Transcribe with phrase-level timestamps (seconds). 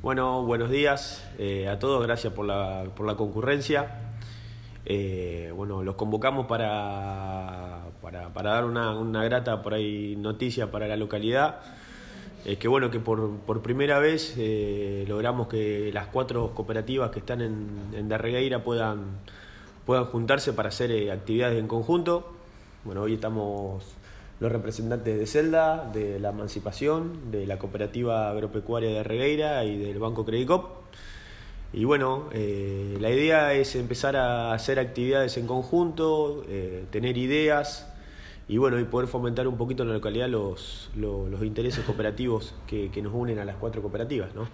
[0.00, 4.14] Bueno, buenos días eh, a todos, gracias por la, por la concurrencia.
[4.86, 10.86] Eh, bueno, los convocamos para, para, para dar una, una, grata por ahí noticia para
[10.86, 11.56] la localidad.
[12.44, 17.18] Eh, que bueno, que por, por primera vez eh, logramos que las cuatro cooperativas que
[17.18, 19.00] están en, en Darregueira puedan,
[19.84, 22.32] puedan juntarse para hacer eh, actividades en conjunto.
[22.84, 23.84] Bueno, hoy estamos
[24.40, 29.98] los representantes de Celda, de la Emancipación, de la Cooperativa Agropecuaria de Regueira y del
[29.98, 30.78] Banco Credicop.
[31.72, 37.92] Y bueno, eh, la idea es empezar a hacer actividades en conjunto, eh, tener ideas
[38.48, 42.90] y bueno, y poder fomentar un poquito en la localidad los, los, intereses cooperativos que,
[42.90, 44.48] que, nos unen a las cuatro cooperativas, ¿no?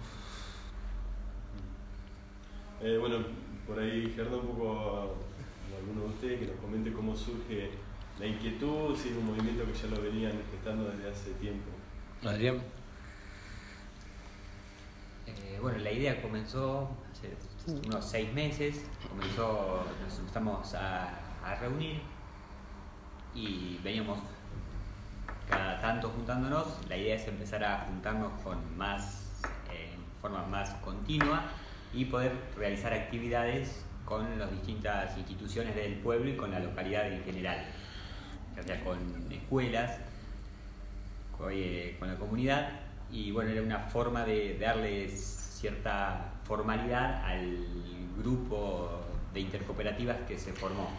[2.81, 3.17] Eh, bueno,
[3.65, 7.69] por ahí Gerardo un poco a, a alguno de ustedes que nos comente cómo surge
[8.19, 11.69] la inquietud, si es un movimiento que ya lo venían gestando desde hace tiempo.
[12.23, 12.61] Adrián.
[15.27, 17.35] Eh, bueno, la idea comenzó hace
[17.87, 21.09] unos seis meses, comenzó, nos empezamos a,
[21.43, 22.01] a reunir
[23.33, 24.19] y veníamos
[25.49, 26.67] cada tanto juntándonos.
[26.87, 31.43] La idea es empezar a juntarnos con más, eh, en forma más continua
[31.93, 37.23] y poder realizar actividades con las distintas instituciones del pueblo y con la localidad en
[37.23, 37.65] general,
[38.55, 38.97] ya sea con
[39.31, 39.99] escuelas,
[41.37, 42.69] con, eh, con la comunidad
[43.11, 45.13] y bueno, era una forma de darles
[45.59, 47.57] cierta formalidad al
[48.17, 48.89] grupo
[49.33, 50.89] de intercooperativas que se formó.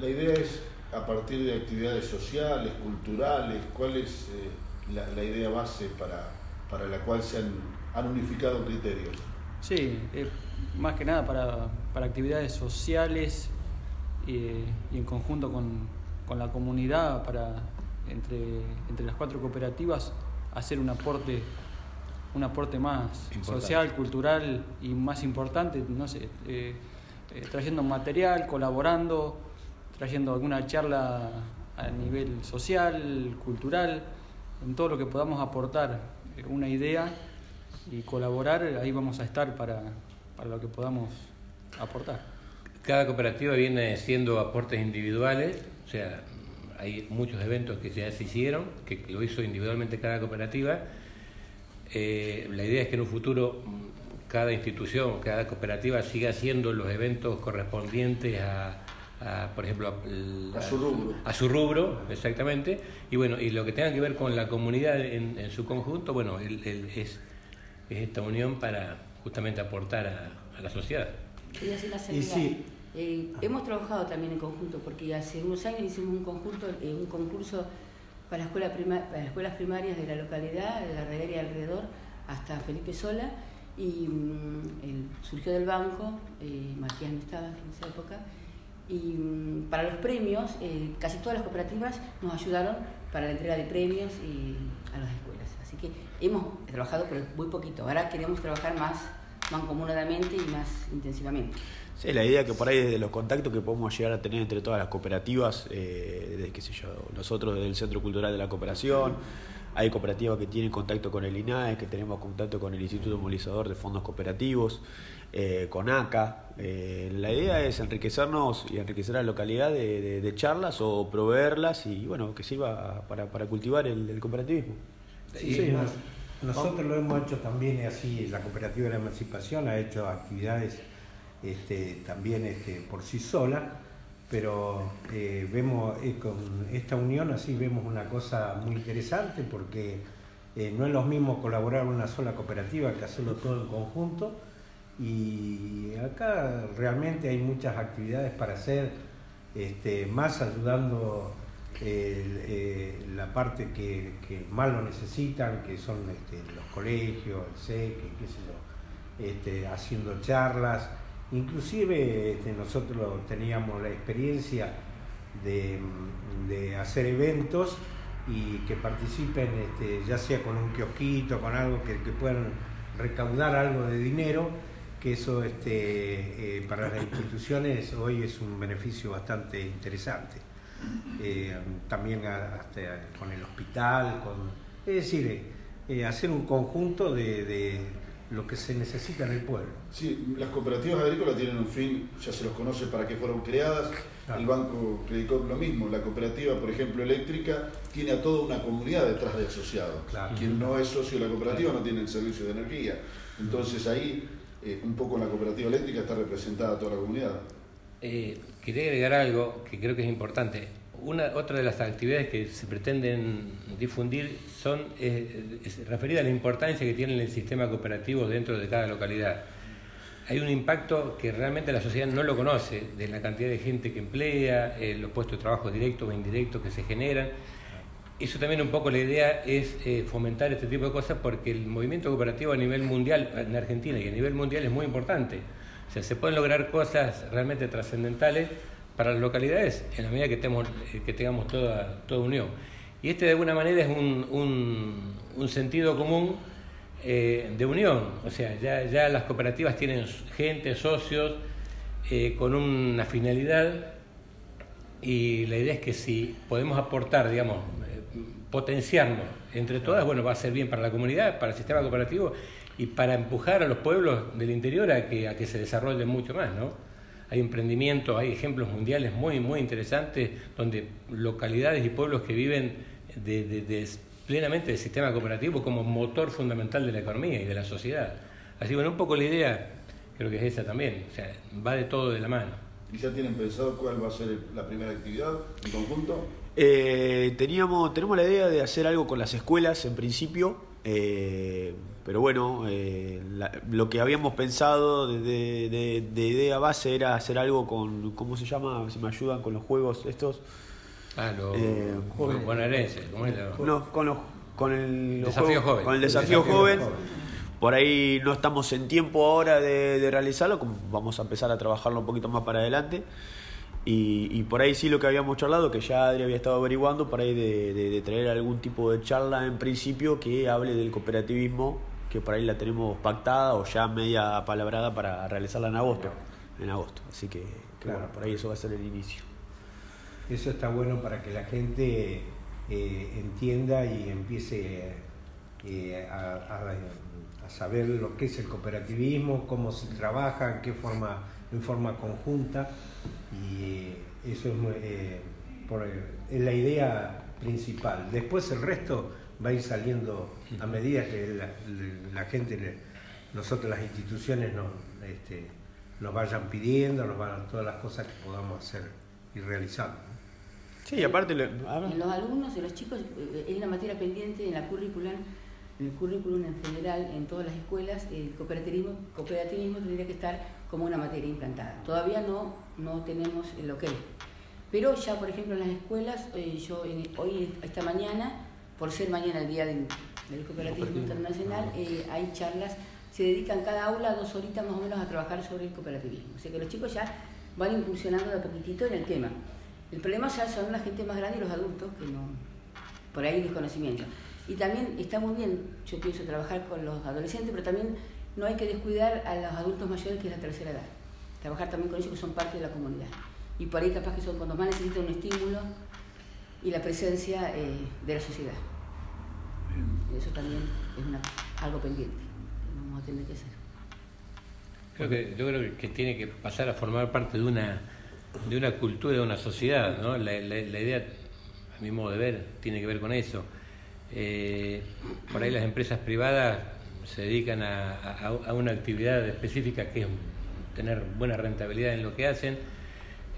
[0.00, 4.50] La idea es a partir de actividades sociales, culturales, ¿cuál es eh,
[4.92, 6.30] la, la, idea base para,
[6.70, 7.52] para la cual se han,
[7.94, 9.16] han unificado criterios?
[9.60, 10.28] Sí, eh,
[10.78, 13.50] más que nada para, para actividades sociales
[14.26, 15.88] eh, y en conjunto con,
[16.28, 17.56] con, la comunidad, para
[18.08, 20.12] entre, entre las cuatro cooperativas
[20.54, 21.42] hacer un aporte
[22.34, 23.60] un aporte más importante.
[23.60, 26.74] social, cultural y más importante, no sé, eh,
[27.34, 29.38] eh, trayendo material, colaborando,
[29.96, 31.30] trayendo alguna charla
[31.76, 34.02] a nivel social, cultural,
[34.64, 36.00] en todo lo que podamos aportar
[36.48, 37.12] una idea
[37.90, 39.82] y colaborar, ahí vamos a estar para,
[40.36, 41.08] para lo que podamos
[41.80, 42.20] aportar.
[42.82, 46.20] Cada cooperativa viene siendo aportes individuales, o sea,
[46.78, 50.80] hay muchos eventos que ya se hicieron, que lo hizo individualmente cada cooperativa.
[51.94, 53.62] Eh, la idea es que en un futuro
[54.28, 58.82] cada institución, cada cooperativa siga haciendo los eventos correspondientes a,
[59.22, 61.14] a por ejemplo, a, a, su rubro.
[61.24, 62.80] A su rubro, exactamente.
[63.10, 66.12] Y bueno, y lo que tenga que ver con la comunidad en, en su conjunto,
[66.12, 67.18] bueno, el, el, es, es,
[67.88, 71.08] esta unión para justamente aportar a, a la sociedad.
[71.62, 72.64] Y, así la y sí.
[72.94, 77.06] Eh, hemos trabajado también en conjunto, porque hace unos años hicimos un, conjunto, eh, un
[77.06, 77.66] concurso
[78.30, 78.52] para, las
[79.26, 81.84] escuelas primarias de la localidad, de la reguera alrededor,
[82.26, 83.30] hasta Felipe Sola,
[83.76, 84.06] y
[84.82, 88.18] el, surgió del banco, eh, Matías no estaba en esa época,
[88.88, 92.76] y um, para los premios, eh, casi todas las cooperativas nos ayudaron
[93.12, 94.56] para la entrega de premios y
[94.94, 95.48] a las escuelas.
[95.62, 97.82] Así que hemos trabajado, pero muy poquito.
[97.82, 98.98] Ahora queremos trabajar más
[99.50, 101.56] mancomunadamente y más intensivamente.
[101.98, 104.60] Sí, la idea que por ahí desde los contactos que podemos llegar a tener entre
[104.60, 108.48] todas las cooperativas, eh, desde qué sé yo, nosotros desde el Centro Cultural de la
[108.48, 109.16] Cooperación,
[109.74, 113.68] hay cooperativas que tienen contacto con el INAE, que tenemos contacto con el Instituto Movilizador
[113.68, 114.80] de Fondos Cooperativos,
[115.32, 116.44] eh, con ACA.
[116.56, 121.10] Eh, la idea es enriquecernos y enriquecer a la localidad de, de, de, charlas o
[121.10, 124.74] proveerlas y bueno, que sirva para, para cultivar el, el cooperativismo.
[125.34, 125.90] Sí, sí, nos,
[126.42, 130.78] nosotros lo hemos hecho también así, la Cooperativa de la Emancipación ha hecho actividades
[131.42, 133.78] este, también este, por sí sola,
[134.30, 140.00] pero eh, vemos eh, con esta unión así vemos una cosa muy interesante porque
[140.56, 144.40] eh, no es lo mismo colaborar una sola cooperativa que hacerlo todo en conjunto
[144.98, 148.90] y acá realmente hay muchas actividades para hacer,
[149.54, 151.34] este, más ayudando
[153.14, 159.68] la parte que, más lo necesitan, que son los colegios, el SEC, qué yo, este,
[159.68, 160.90] haciendo charlas,
[161.32, 164.72] Inclusive este, nosotros teníamos la experiencia
[165.44, 165.78] de,
[166.48, 167.76] de, hacer eventos
[168.26, 172.52] y que participen este, ya sea con un kiosquito, con algo que, que puedan
[172.96, 174.50] recaudar algo de dinero,
[175.00, 180.36] que eso este, eh, para las instituciones hoy es un beneficio bastante interesante.
[181.20, 181.56] Eh,
[181.88, 184.50] también hasta con el hospital, con,
[184.86, 185.42] es decir,
[185.88, 187.80] eh, hacer un conjunto de, de
[188.30, 189.70] lo que se necesita en el pueblo.
[189.90, 193.90] Sí, las cooperativas agrícolas tienen un fin, ya se los conoce para qué fueron creadas.
[194.36, 195.88] El Banco Credicop lo mismo.
[195.88, 200.02] La cooperativa, por ejemplo, eléctrica, tiene a toda una comunidad detrás de asociados.
[200.38, 203.00] Quien no es socio de la cooperativa no tiene el servicio de energía.
[203.40, 204.28] Entonces ahí,
[204.62, 207.40] eh, un poco en la cooperativa eléctrica está representada toda la comunidad.
[208.02, 210.68] Eh, quería agregar algo que creo que es importante.
[211.00, 216.86] Una, otra de las actividades que se pretenden difundir son eh, referidas a la importancia
[216.86, 219.44] que tiene el sistema cooperativo dentro de cada localidad.
[220.28, 223.92] Hay un impacto que realmente la sociedad no lo conoce, de la cantidad de gente
[223.92, 227.28] que emplea, eh, los puestos de trabajo directos o indirectos que se generan.
[228.18, 231.66] Eso también un poco la idea es eh, fomentar este tipo de cosas porque el
[231.66, 235.38] movimiento cooperativo a nivel mundial, en Argentina y a nivel mundial es muy importante.
[235.88, 238.48] O sea, se pueden lograr cosas realmente trascendentales
[238.98, 242.48] para las localidades en la medida que, tengamos, eh, que tengamos toda, toda unión.
[243.00, 244.26] Y este de alguna manera es un,
[245.36, 246.34] un, sentido común
[247.04, 250.04] eh, de unión, o sea, ya, ya, las cooperativas tienen
[250.36, 251.36] gente, socios,
[252.10, 253.72] eh, con una finalidad
[255.00, 257.58] y la idea es que si podemos aportar, digamos,
[258.50, 262.32] potenciarnos entre todas, bueno, va a ser bien para la comunidad, para el sistema cooperativo
[262.76, 266.34] y para empujar a los pueblos del interior a que, a que se desarrollen mucho
[266.34, 266.87] más, ¿no?
[267.30, 272.76] Hay emprendimientos, hay ejemplos mundiales muy, muy interesantes donde localidades y pueblos que viven
[273.16, 273.88] de,
[274.26, 278.14] plenamente del sistema cooperativo como motor fundamental de la economía y de la sociedad.
[278.60, 279.70] Así que bueno, un poco la idea
[280.16, 281.32] creo que es esa también, o sea,
[281.64, 282.50] va de todo de la mano.
[282.92, 285.32] ¿Y ya tienen pensado cuál va a ser la primera actividad
[285.64, 286.26] en conjunto?
[286.56, 291.74] Eh, teníamos, tenemos la idea de hacer algo con las escuelas en principio, eh,
[292.08, 293.20] pero bueno, eh,
[293.70, 298.88] lo que habíamos pensado de, idea base era hacer algo con, ¿cómo se llama?
[298.88, 300.40] Si me ayudan con los juegos estos.
[301.18, 304.16] Ah, los eh, bonaerenses, ¿cómo es No, con, los,
[304.56, 305.84] con el desafío joven.
[305.84, 306.80] Con el desafío, joven.
[307.60, 310.58] Por ahí no estamos en tiempo ahora de, realizarlo,
[310.90, 313.02] vamos a empezar a trabajarlo un poquito más para adelante.
[313.84, 317.20] Y, por ahí sí lo que habíamos charlado, que ya Adri había estado averiguando, por
[317.20, 322.34] ahí de, traer algún tipo de charla en principio que hable del cooperativismo, que por
[322.34, 326.10] ahí la tenemos pactada o ya media palabrada para realizarla en agosto.
[326.60, 327.02] En agosto.
[327.08, 327.44] Así que,
[327.80, 328.10] claro.
[328.12, 329.22] por ahí eso va a ser el inicio.
[330.28, 332.22] Eso está bueno para que la gente
[332.70, 334.92] eh, entienda y empiece
[335.64, 336.74] eh, a,
[337.48, 342.68] saber lo que es el cooperativismo, cómo se trabaja, en qué forma, en forma conjunta
[343.32, 343.94] y
[344.30, 344.50] eso
[344.82, 345.22] eh,
[346.30, 348.10] es, la idea principal.
[348.12, 349.12] Después el resto
[349.44, 351.40] va a ir saliendo a medida que
[352.12, 352.78] la, gente,
[353.34, 354.66] nosotros las instituciones nos,
[355.06, 355.46] este,
[356.00, 358.82] nos vayan pidiendo, nos van todas las cosas que podamos hacer
[359.34, 359.96] y realizando.
[360.84, 361.34] Sí, aparte...
[361.34, 365.12] En los alumnos, en los chicos, eh, hay una materia pendiente en la currícula
[365.78, 370.40] en el currículum en general, en todas las escuelas, el cooperativismo, cooperativismo tendría que estar
[370.70, 371.82] como una materia implantada.
[371.84, 373.84] Todavía no, no tenemos el ok.
[374.72, 376.82] Pero ya, por ejemplo, en las escuelas, eh, yo
[377.16, 378.47] hoy, esta mañana,
[378.78, 379.86] por ser mañana el Día del,
[380.46, 382.76] Cooperativismo Internacional, eh, hay charlas,
[383.10, 386.34] se dedican cada aula dos horitas más o menos a trabajar sobre el cooperativismo.
[386.36, 387.10] O sea que los chicos ya
[387.56, 389.28] van incursionando de a poquitito en el tema.
[389.90, 392.28] El problema ya son la gente más grande y los adultos, que no,
[393.14, 394.04] por ahí desconocimiento.
[394.46, 397.96] Y también está muy bien, yo pienso, trabajar con los adolescentes, pero también
[398.36, 400.86] no hay que descuidar a los adultos mayores, que es la tercera edad.
[401.42, 403.08] Trabajar también con ellos que son parte de la comunidad.
[403.58, 405.58] Y por ahí capaz que son cuando más necesitan un estímulo
[406.62, 408.52] y la presencia eh, de la sociedad.
[410.16, 410.62] eso también
[410.96, 413.48] es algo pendiente que vamos a tener que hacer.
[414.96, 417.80] Creo que, yo creo que tiene que pasar a formar parte de una,
[418.48, 419.98] de una cultura, de una sociedad.
[420.02, 420.16] ¿no?
[420.18, 421.06] La, la idea,
[421.78, 423.44] a mi modo de ver, tiene que ver con eso
[424.12, 424.82] eh,
[425.30, 426.58] por ahí las empresas privadas
[427.04, 430.06] se dedican a, una actividad específica que es
[430.74, 432.58] tener buena rentabilidad en lo que hacen.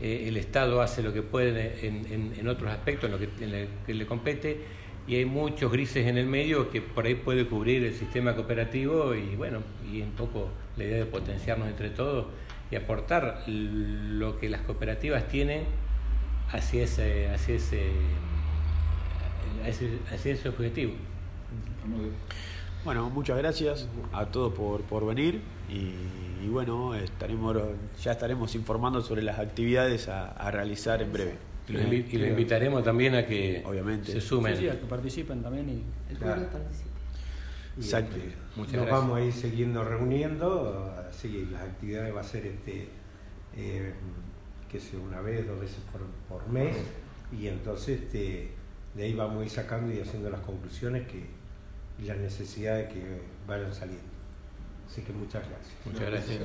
[0.01, 4.61] Eh, el Estado hace lo que puede en, otros aspectos, en lo que, le compete,
[5.07, 9.15] y hay muchos grises en el medio que por ahí puede cubrir el sistema cooperativo
[9.15, 12.27] y bueno, y un poco la idea de potenciarnos entre todos
[12.71, 15.65] y aportar lo que las cooperativas tienen
[16.53, 17.91] hacia ese, hacia ese
[19.67, 20.93] ese, ese objetivo.
[22.85, 27.57] Bueno, muchas gracias a todos por, venir y, bueno, estaremos,
[28.03, 31.35] ya estaremos informando sobre las actividades a, realizar en breve.
[31.69, 34.11] Y lo, invitaremos también a que Obviamente.
[34.11, 34.57] se sumen.
[34.57, 35.69] Sí, a que participen también.
[36.11, 36.15] Y...
[36.15, 36.47] Claro.
[37.77, 38.17] Exacto.
[38.57, 42.89] Nos vamos a ir siguiendo reuniendo, así las actividades va a ser este,
[43.57, 43.93] eh,
[44.71, 46.77] que sea una vez, dos veces por, por mes,
[47.39, 48.53] y entonces este
[48.95, 51.27] de ahí vamos a ir sacando y haciendo las conclusiones que,
[52.01, 54.05] y las necesidades que vayan saliendo.
[54.89, 55.75] Así que muchas gracias.
[55.85, 56.41] Muchas gracias.